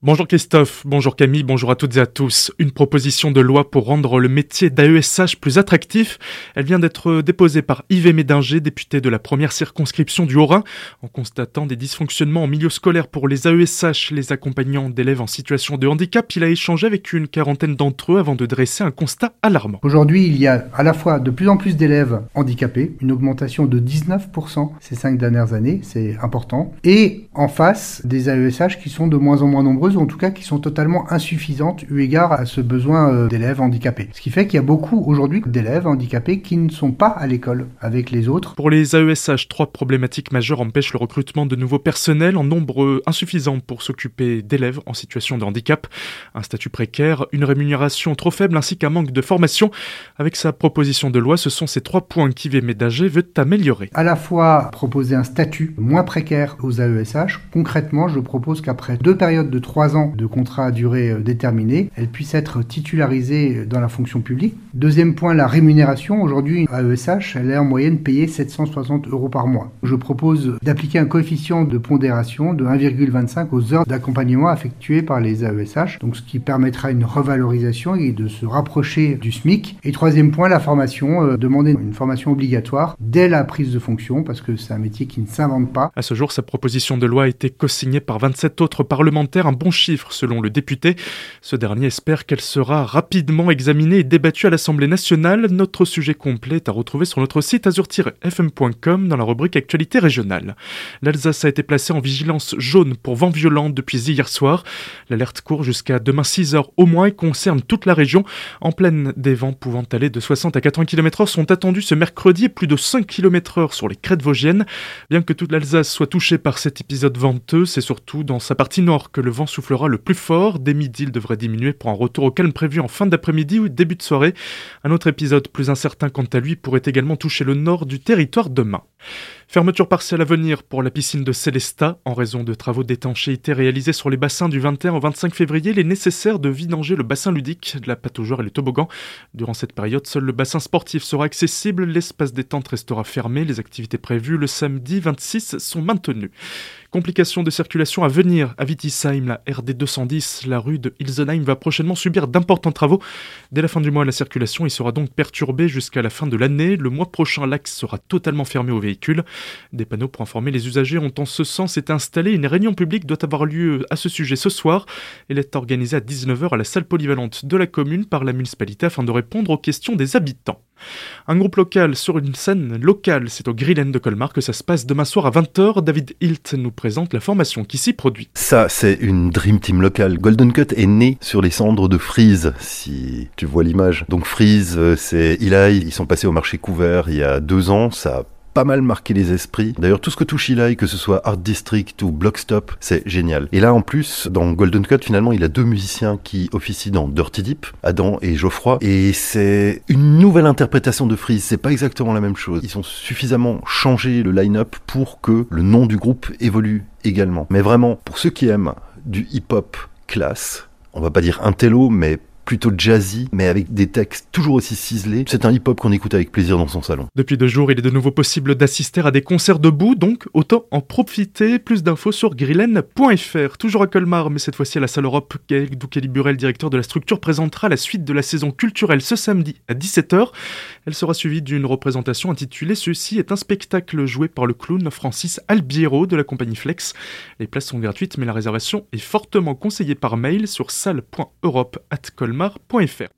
Bonjour 0.00 0.28
Christophe, 0.28 0.84
bonjour 0.86 1.16
Camille, 1.16 1.42
bonjour 1.42 1.72
à 1.72 1.74
toutes 1.74 1.96
et 1.96 2.00
à 2.00 2.06
tous. 2.06 2.52
Une 2.60 2.70
proposition 2.70 3.32
de 3.32 3.40
loi 3.40 3.68
pour 3.68 3.86
rendre 3.86 4.20
le 4.20 4.28
métier 4.28 4.70
d'AESH 4.70 5.40
plus 5.40 5.58
attractif. 5.58 6.20
Elle 6.54 6.66
vient 6.66 6.78
d'être 6.78 7.20
déposée 7.20 7.62
par 7.62 7.82
Yves 7.90 8.14
Médinger, 8.14 8.60
député 8.60 9.00
de 9.00 9.08
la 9.08 9.18
première 9.18 9.50
circonscription 9.50 10.24
du 10.24 10.36
Haut-Rhin. 10.36 10.62
En 11.02 11.08
constatant 11.08 11.66
des 11.66 11.74
dysfonctionnements 11.74 12.44
en 12.44 12.46
milieu 12.46 12.70
scolaire 12.70 13.08
pour 13.08 13.26
les 13.26 13.48
AESH, 13.48 14.12
les 14.12 14.30
accompagnants 14.30 14.88
d'élèves 14.88 15.20
en 15.20 15.26
situation 15.26 15.76
de 15.78 15.88
handicap, 15.88 16.32
il 16.36 16.44
a 16.44 16.48
échangé 16.48 16.86
avec 16.86 17.12
une 17.12 17.26
quarantaine 17.26 17.74
d'entre 17.74 18.12
eux 18.12 18.18
avant 18.20 18.36
de 18.36 18.46
dresser 18.46 18.84
un 18.84 18.92
constat 18.92 19.32
alarmant. 19.42 19.80
Aujourd'hui, 19.82 20.26
il 20.26 20.36
y 20.36 20.46
a 20.46 20.68
à 20.74 20.84
la 20.84 20.92
fois 20.92 21.18
de 21.18 21.32
plus 21.32 21.48
en 21.48 21.56
plus 21.56 21.76
d'élèves 21.76 22.20
handicapés, 22.36 22.94
une 23.00 23.10
augmentation 23.10 23.66
de 23.66 23.80
19% 23.80 24.70
ces 24.78 24.94
cinq 24.94 25.18
dernières 25.18 25.54
années, 25.54 25.80
c'est 25.82 26.16
important, 26.22 26.72
et 26.84 27.26
en 27.34 27.48
face 27.48 28.02
des 28.04 28.30
AESH 28.30 28.78
qui 28.80 28.90
sont 28.90 29.08
de 29.08 29.16
moins 29.16 29.42
en 29.42 29.48
moins 29.48 29.64
nombreux 29.64 29.87
ou 29.96 30.00
en 30.00 30.06
tout 30.06 30.18
cas 30.18 30.30
qui 30.30 30.44
sont 30.44 30.58
totalement 30.58 31.10
insuffisantes 31.12 31.84
eu 31.90 32.00
égard 32.00 32.32
à 32.32 32.44
ce 32.46 32.60
besoin 32.60 33.12
euh, 33.12 33.28
d'élèves 33.28 33.60
handicapés. 33.60 34.08
Ce 34.12 34.20
qui 34.20 34.30
fait 34.30 34.46
qu'il 34.46 34.56
y 34.56 34.58
a 34.58 34.62
beaucoup 34.62 35.02
aujourd'hui 35.06 35.42
d'élèves 35.46 35.86
handicapés 35.86 36.40
qui 36.40 36.56
ne 36.56 36.70
sont 36.70 36.92
pas 36.92 37.08
à 37.08 37.26
l'école 37.26 37.66
avec 37.80 38.10
les 38.10 38.28
autres. 38.28 38.54
Pour 38.54 38.70
les 38.70 38.96
AESH, 38.96 39.48
trois 39.48 39.72
problématiques 39.72 40.32
majeures 40.32 40.60
empêchent 40.60 40.92
le 40.92 40.98
recrutement 40.98 41.46
de 41.46 41.56
nouveaux 41.56 41.78
personnels 41.78 42.36
en 42.36 42.44
nombre 42.44 43.02
insuffisant 43.06 43.60
pour 43.60 43.82
s'occuper 43.82 44.42
d'élèves 44.42 44.80
en 44.86 44.94
situation 44.94 45.38
de 45.38 45.44
handicap, 45.44 45.86
un 46.34 46.42
statut 46.42 46.70
précaire, 46.70 47.26
une 47.32 47.44
rémunération 47.44 48.14
trop 48.14 48.30
faible 48.30 48.56
ainsi 48.56 48.76
qu'un 48.76 48.90
manque 48.90 49.12
de 49.12 49.22
formation. 49.22 49.70
Avec 50.18 50.36
sa 50.36 50.52
proposition 50.52 51.10
de 51.10 51.18
loi, 51.18 51.36
ce 51.36 51.50
sont 51.50 51.66
ces 51.66 51.80
trois 51.80 52.02
points 52.02 52.30
qu'Yves 52.32 52.64
Médager 52.64 53.08
veut 53.08 53.26
améliorer. 53.36 53.90
À 53.94 54.02
la 54.02 54.16
fois 54.16 54.68
proposer 54.72 55.14
un 55.14 55.24
statut 55.24 55.74
moins 55.78 56.04
précaire 56.04 56.56
aux 56.62 56.80
AESH. 56.80 57.40
Concrètement, 57.52 58.08
je 58.08 58.20
propose 58.20 58.60
qu'après 58.60 58.96
deux 58.96 59.16
périodes 59.16 59.50
de 59.50 59.58
trois 59.58 59.77
ans 59.96 60.12
de 60.16 60.26
contrat 60.26 60.66
à 60.66 60.70
durée 60.70 61.10
euh, 61.10 61.20
déterminée, 61.20 61.90
elle 61.96 62.08
puisse 62.08 62.34
être 62.34 62.62
titularisée 62.62 63.64
dans 63.64 63.80
la 63.80 63.88
fonction 63.88 64.20
publique. 64.20 64.54
Deuxième 64.74 65.14
point, 65.14 65.34
la 65.34 65.46
rémunération. 65.46 66.22
Aujourd'hui, 66.22 66.66
à 66.70 66.82
ESH, 66.82 67.36
elle 67.36 67.50
est 67.50 67.56
en 67.56 67.64
moyenne 67.64 67.98
payée 67.98 68.26
760 68.26 69.08
euros 69.08 69.28
par 69.28 69.46
mois. 69.46 69.72
Je 69.82 69.94
propose 69.94 70.58
d'appliquer 70.62 70.98
un 70.98 71.06
coefficient 71.06 71.64
de 71.64 71.78
pondération 71.78 72.54
de 72.54 72.64
1,25 72.64 73.48
aux 73.52 73.74
heures 73.74 73.86
d'accompagnement 73.86 74.52
effectuées 74.52 75.02
par 75.02 75.20
les 75.20 75.44
AESH, 75.44 75.98
donc 76.00 76.16
ce 76.16 76.22
qui 76.22 76.38
permettra 76.38 76.90
une 76.90 77.04
revalorisation 77.04 77.94
et 77.94 78.12
de 78.12 78.28
se 78.28 78.46
rapprocher 78.46 79.14
du 79.14 79.32
SMIC. 79.32 79.76
Et 79.84 79.92
troisième 79.92 80.30
point, 80.30 80.48
la 80.48 80.60
formation. 80.60 81.08
Euh, 81.24 81.36
demander 81.36 81.72
une 81.72 81.92
formation 81.92 82.32
obligatoire 82.32 82.96
dès 83.00 83.28
la 83.28 83.44
prise 83.44 83.72
de 83.72 83.78
fonction, 83.78 84.22
parce 84.22 84.40
que 84.40 84.56
c'est 84.56 84.74
un 84.74 84.78
métier 84.78 85.06
qui 85.06 85.20
ne 85.20 85.26
s'invente 85.26 85.72
pas. 85.72 85.90
À 85.96 86.02
ce 86.02 86.14
jour, 86.14 86.32
sa 86.32 86.42
proposition 86.42 86.98
de 86.98 87.06
loi 87.06 87.24
a 87.24 87.28
été 87.28 87.50
co-signée 87.50 88.00
par 88.00 88.18
27 88.18 88.60
autres 88.60 88.82
parlementaires, 88.82 89.46
un 89.46 89.52
bon 89.52 89.67
chiffre 89.70 90.12
selon 90.12 90.40
le 90.40 90.50
député. 90.50 90.96
Ce 91.42 91.56
dernier 91.56 91.86
espère 91.86 92.26
qu'elle 92.26 92.40
sera 92.40 92.84
rapidement 92.84 93.50
examinée 93.50 93.98
et 93.98 94.04
débattue 94.04 94.46
à 94.46 94.50
l'Assemblée 94.50 94.86
nationale. 94.86 95.46
Notre 95.50 95.84
sujet 95.84 96.14
complet 96.14 96.56
est 96.56 96.68
à 96.68 96.72
retrouver 96.72 97.04
sur 97.04 97.20
notre 97.20 97.40
site 97.40 97.66
azur-fm.com 97.66 99.08
dans 99.08 99.16
la 99.16 99.24
rubrique 99.24 99.56
Actualité 99.56 99.98
régionale. 99.98 100.56
L'Alsace 101.02 101.44
a 101.44 101.48
été 101.48 101.62
placée 101.62 101.92
en 101.92 102.00
vigilance 102.00 102.54
jaune 102.58 102.96
pour 102.96 103.16
vent 103.16 103.30
violent 103.30 103.70
depuis 103.70 103.98
hier 103.98 104.28
soir. 104.28 104.64
L'alerte 105.10 105.40
court 105.40 105.62
jusqu'à 105.62 105.98
demain 105.98 106.24
6 106.24 106.54
heures 106.54 106.70
au 106.76 106.86
moins 106.86 107.06
et 107.06 107.12
concerne 107.12 107.60
toute 107.60 107.86
la 107.86 107.94
région. 107.94 108.24
En 108.60 108.72
pleine, 108.72 109.12
des 109.16 109.34
vents 109.34 109.52
pouvant 109.52 109.84
aller 109.92 110.10
de 110.10 110.20
60 110.20 110.56
à 110.56 110.60
80 110.60 110.84
km/h 110.86 111.26
sont 111.26 111.50
attendus 111.50 111.82
ce 111.82 111.94
mercredi 111.94 112.46
et 112.46 112.48
plus 112.48 112.66
de 112.66 112.76
5 112.76 113.06
km/h 113.06 113.72
sur 113.72 113.88
les 113.88 113.96
crêtes 113.96 114.22
vosgiennes. 114.22 114.66
Bien 115.10 115.22
que 115.22 115.32
toute 115.32 115.52
l'Alsace 115.52 115.90
soit 115.90 116.06
touchée 116.06 116.38
par 116.38 116.58
cet 116.58 116.80
épisode 116.80 117.16
venteux, 117.16 117.66
c'est 117.66 117.80
surtout 117.80 118.24
dans 118.24 118.38
sa 118.38 118.54
partie 118.54 118.82
nord 118.82 119.10
que 119.10 119.20
le 119.20 119.30
vent 119.30 119.46
soufflera 119.58 119.88
le 119.88 119.98
plus 119.98 120.14
fort. 120.14 120.60
Dès 120.60 120.72
midi, 120.72 121.02
il 121.02 121.10
devrait 121.10 121.36
diminuer 121.36 121.72
pour 121.72 121.90
un 121.90 121.94
retour 121.94 122.22
au 122.24 122.30
calme 122.30 122.52
prévu 122.52 122.78
en 122.78 122.86
fin 122.86 123.06
d'après-midi 123.06 123.58
ou 123.58 123.68
début 123.68 123.96
de 123.96 124.02
soirée. 124.02 124.34
Un 124.84 124.92
autre 124.92 125.08
épisode 125.08 125.48
plus 125.48 125.68
incertain 125.68 126.10
quant 126.10 126.26
à 126.32 126.38
lui 126.38 126.54
pourrait 126.54 126.82
également 126.84 127.16
toucher 127.16 127.42
le 127.42 127.54
nord 127.54 127.84
du 127.84 127.98
territoire 127.98 128.50
demain. 128.50 128.82
Fermeture 129.48 129.88
partielle 129.88 130.20
à 130.20 130.24
venir 130.24 130.62
pour 130.62 130.82
la 130.82 130.90
piscine 130.90 131.24
de 131.24 131.32
Célesta. 131.32 131.98
En 132.04 132.14
raison 132.14 132.44
de 132.44 132.54
travaux 132.54 132.84
d'étanchéité 132.84 133.52
réalisés 133.52 133.92
sur 133.92 134.10
les 134.10 134.16
bassins 134.16 134.48
du 134.48 134.60
21 134.60 134.94
au 134.94 135.00
25 135.00 135.34
février, 135.34 135.72
il 135.72 135.78
est 135.78 135.84
nécessaire 135.84 136.38
de 136.38 136.48
vidanger 136.48 136.94
le 136.94 137.02
bassin 137.02 137.32
ludique, 137.32 137.78
la 137.86 137.96
pâte 137.96 138.18
et 138.18 138.42
les 138.42 138.50
toboggans. 138.50 138.88
Durant 139.34 139.54
cette 139.54 139.72
période, 139.72 140.06
seul 140.06 140.24
le 140.24 140.32
bassin 140.32 140.60
sportif 140.60 141.02
sera 141.02 141.24
accessible, 141.24 141.84
l'espace 141.84 142.32
détente 142.32 142.68
restera 142.68 143.04
fermé, 143.04 143.44
les 143.44 143.58
activités 143.58 143.98
prévues 143.98 144.36
le 144.36 144.46
samedi 144.46 145.00
26 145.00 145.58
sont 145.58 145.82
maintenues. 145.82 146.30
Complications 146.90 147.42
de 147.42 147.50
circulation 147.50 148.02
à 148.02 148.08
venir 148.08 148.54
à 148.56 148.64
Vitisheim, 148.64 149.26
la 149.26 149.42
RD 149.46 149.72
210, 149.72 150.46
la 150.46 150.58
rue 150.58 150.78
de 150.78 150.94
Ilsenheim 150.98 151.42
va 151.42 151.54
prochainement 151.54 151.94
subir 151.94 152.28
d'importants 152.28 152.72
travaux. 152.72 153.02
Dès 153.52 153.60
la 153.60 153.68
fin 153.68 153.82
du 153.82 153.90
mois, 153.90 154.06
la 154.06 154.12
circulation 154.12 154.64
y 154.64 154.70
sera 154.70 154.90
donc 154.90 155.10
perturbée 155.10 155.68
jusqu'à 155.68 156.00
la 156.00 156.08
fin 156.08 156.26
de 156.26 156.34
l'année. 156.34 156.76
Le 156.76 156.88
mois 156.88 157.12
prochain, 157.12 157.46
l'axe 157.46 157.74
sera 157.74 157.98
totalement 157.98 158.46
fermé 158.46 158.72
aux 158.72 158.80
véhicules. 158.80 159.22
Des 159.74 159.84
panneaux 159.84 160.08
pour 160.08 160.22
informer 160.22 160.50
les 160.50 160.66
usagers 160.66 160.96
ont 160.96 161.12
en 161.18 161.26
ce 161.26 161.44
sens 161.44 161.76
été 161.76 161.92
installés. 161.92 162.32
Une 162.32 162.46
réunion 162.46 162.72
publique 162.72 163.04
doit 163.04 163.22
avoir 163.22 163.44
lieu 163.44 163.84
à 163.90 163.96
ce 163.96 164.08
sujet 164.08 164.36
ce 164.36 164.48
soir. 164.48 164.86
Elle 165.28 165.38
est 165.38 165.56
organisée 165.56 165.98
à 165.98 166.00
19h 166.00 166.54
à 166.54 166.56
la 166.56 166.64
salle 166.64 166.86
polyvalente 166.86 167.44
de 167.44 167.56
la 167.58 167.66
commune 167.66 168.06
par 168.06 168.24
la 168.24 168.32
municipalité 168.32 168.86
afin 168.86 169.02
de 169.02 169.10
répondre 169.10 169.50
aux 169.50 169.58
questions 169.58 169.94
des 169.94 170.16
habitants. 170.16 170.62
Un 171.26 171.36
groupe 171.36 171.56
local 171.56 171.94
sur 171.96 172.18
une 172.18 172.34
scène 172.34 172.78
locale, 172.80 173.28
c'est 173.28 173.48
au 173.48 173.54
Grillen 173.54 173.92
de 173.92 173.98
Colmar 173.98 174.32
que 174.32 174.40
ça 174.40 174.52
se 174.52 174.64
passe 174.64 174.86
demain 174.86 175.04
soir 175.04 175.26
à 175.26 175.30
20h. 175.30 175.82
David 175.82 176.14
Hilt 176.20 176.54
nous 176.54 176.70
présente 176.70 177.12
la 177.12 177.20
formation 177.20 177.64
qui 177.64 177.78
s'y 177.78 177.92
produit. 177.92 178.28
Ça, 178.34 178.68
c'est 178.68 178.94
une 178.94 179.30
Dream 179.30 179.60
Team 179.60 179.82
locale. 179.82 180.18
Golden 180.18 180.52
Cut 180.52 180.74
est 180.76 180.86
né 180.86 181.18
sur 181.20 181.42
les 181.42 181.50
cendres 181.50 181.88
de 181.88 181.98
Freeze, 181.98 182.52
si 182.58 183.28
tu 183.36 183.46
vois 183.46 183.64
l'image. 183.64 184.04
Donc 184.08 184.24
Freeze, 184.24 184.76
euh, 184.78 184.96
c'est 184.96 185.38
Eli, 185.40 185.78
ils 185.78 185.92
sont 185.92 186.06
passés 186.06 186.26
au 186.26 186.32
marché 186.32 186.58
couvert 186.58 187.08
il 187.08 187.16
y 187.16 187.22
a 187.22 187.40
deux 187.40 187.70
ans. 187.70 187.90
Ça 187.90 188.24
pas 188.58 188.64
mal 188.64 188.82
marqué 188.82 189.14
les 189.14 189.32
esprits. 189.32 189.72
D'ailleurs, 189.78 190.00
tout 190.00 190.10
ce 190.10 190.16
que 190.16 190.24
touche 190.24 190.50
Eli, 190.50 190.74
que 190.74 190.88
ce 190.88 190.96
soit 190.96 191.24
Art 191.24 191.36
District 191.36 192.02
ou 192.02 192.10
Blockstop, 192.10 192.72
c'est 192.80 193.06
génial. 193.06 193.48
Et 193.52 193.60
là, 193.60 193.72
en 193.72 193.82
plus, 193.82 194.26
dans 194.32 194.50
Golden 194.50 194.84
Cut, 194.84 194.98
finalement, 195.00 195.30
il 195.30 195.44
a 195.44 195.48
deux 195.48 195.62
musiciens 195.62 196.18
qui 196.24 196.50
officient 196.52 196.90
dans 196.90 197.06
Dirty 197.06 197.44
Deep, 197.44 197.68
Adam 197.84 198.18
et 198.20 198.34
Geoffroy. 198.34 198.78
Et 198.80 199.12
c'est 199.12 199.82
une 199.86 200.18
nouvelle 200.18 200.46
interprétation 200.46 201.06
de 201.06 201.14
Freeze. 201.14 201.44
C'est 201.44 201.56
pas 201.56 201.70
exactement 201.70 202.12
la 202.12 202.20
même 202.20 202.34
chose. 202.34 202.62
Ils 202.64 202.76
ont 202.76 202.82
suffisamment 202.82 203.60
changé 203.64 204.24
le 204.24 204.32
line-up 204.32 204.74
pour 204.88 205.20
que 205.20 205.46
le 205.48 205.62
nom 205.62 205.86
du 205.86 205.96
groupe 205.96 206.26
évolue 206.40 206.84
également. 207.04 207.46
Mais 207.50 207.60
vraiment, 207.60 207.94
pour 208.04 208.18
ceux 208.18 208.30
qui 208.30 208.48
aiment 208.48 208.72
du 209.06 209.28
hip-hop 209.30 209.76
classe, 210.08 210.66
on 210.94 211.00
va 211.00 211.12
pas 211.12 211.20
dire 211.20 211.38
un 211.44 211.52
télo, 211.52 211.90
mais 211.90 212.18
plutôt 212.48 212.72
jazzy, 212.74 213.28
mais 213.30 213.46
avec 213.46 213.74
des 213.74 213.88
textes 213.88 214.28
toujours 214.32 214.54
aussi 214.54 214.74
ciselés. 214.74 215.24
C'est 215.28 215.44
un 215.44 215.52
hip-hop 215.52 215.78
qu'on 215.78 215.92
écoute 215.92 216.14
avec 216.14 216.32
plaisir 216.32 216.56
dans 216.56 216.66
son 216.66 216.80
salon. 216.80 217.06
Depuis 217.14 217.36
deux 217.36 217.46
jours, 217.46 217.70
il 217.70 217.78
est 217.78 217.82
de 217.82 217.90
nouveau 217.90 218.10
possible 218.10 218.54
d'assister 218.54 219.02
à 219.04 219.10
des 219.10 219.20
concerts 219.20 219.58
debout, 219.58 219.94
donc 219.94 220.26
autant 220.32 220.64
en 220.70 220.80
profiter. 220.80 221.58
Plus 221.58 221.82
d'infos 221.82 222.10
sur 222.10 222.34
grillen.fr. 222.34 223.58
Toujours 223.58 223.82
à 223.82 223.86
Colmar, 223.86 224.30
mais 224.30 224.38
cette 224.38 224.56
fois-ci 224.56 224.78
à 224.78 224.80
la 224.80 224.86
salle 224.86 225.04
Europe, 225.04 225.36
Doukeli 225.50 226.08
Burel, 226.08 226.38
directeur 226.38 226.70
de 226.70 226.78
la 226.78 226.82
structure, 226.82 227.20
présentera 227.20 227.68
la 227.68 227.76
suite 227.76 228.04
de 228.04 228.14
la 228.14 228.22
saison 228.22 228.50
culturelle 228.50 229.02
ce 229.02 229.14
samedi 229.14 229.56
à 229.68 229.74
17h. 229.74 230.28
Elle 230.86 230.94
sera 230.94 231.12
suivie 231.12 231.42
d'une 231.42 231.66
représentation 231.66 232.30
intitulée 232.30 232.76
Ceci 232.76 233.18
est 233.18 233.30
un 233.30 233.36
spectacle 233.36 234.06
joué 234.06 234.26
par 234.28 234.46
le 234.46 234.54
clown 234.54 234.90
Francis 234.90 235.38
Albiero 235.48 236.06
de 236.06 236.16
la 236.16 236.24
compagnie 236.24 236.56
Flex. 236.56 236.94
Les 237.40 237.46
places 237.46 237.66
sont 237.66 237.78
gratuites, 237.78 238.16
mais 238.16 238.24
la 238.24 238.32
réservation 238.32 238.86
est 238.92 238.96
fortement 238.96 239.54
conseillée 239.54 239.94
par 239.94 240.16
mail 240.16 240.48
sur 240.48 240.70
salle.europe.colmar.fr. 242.38 243.17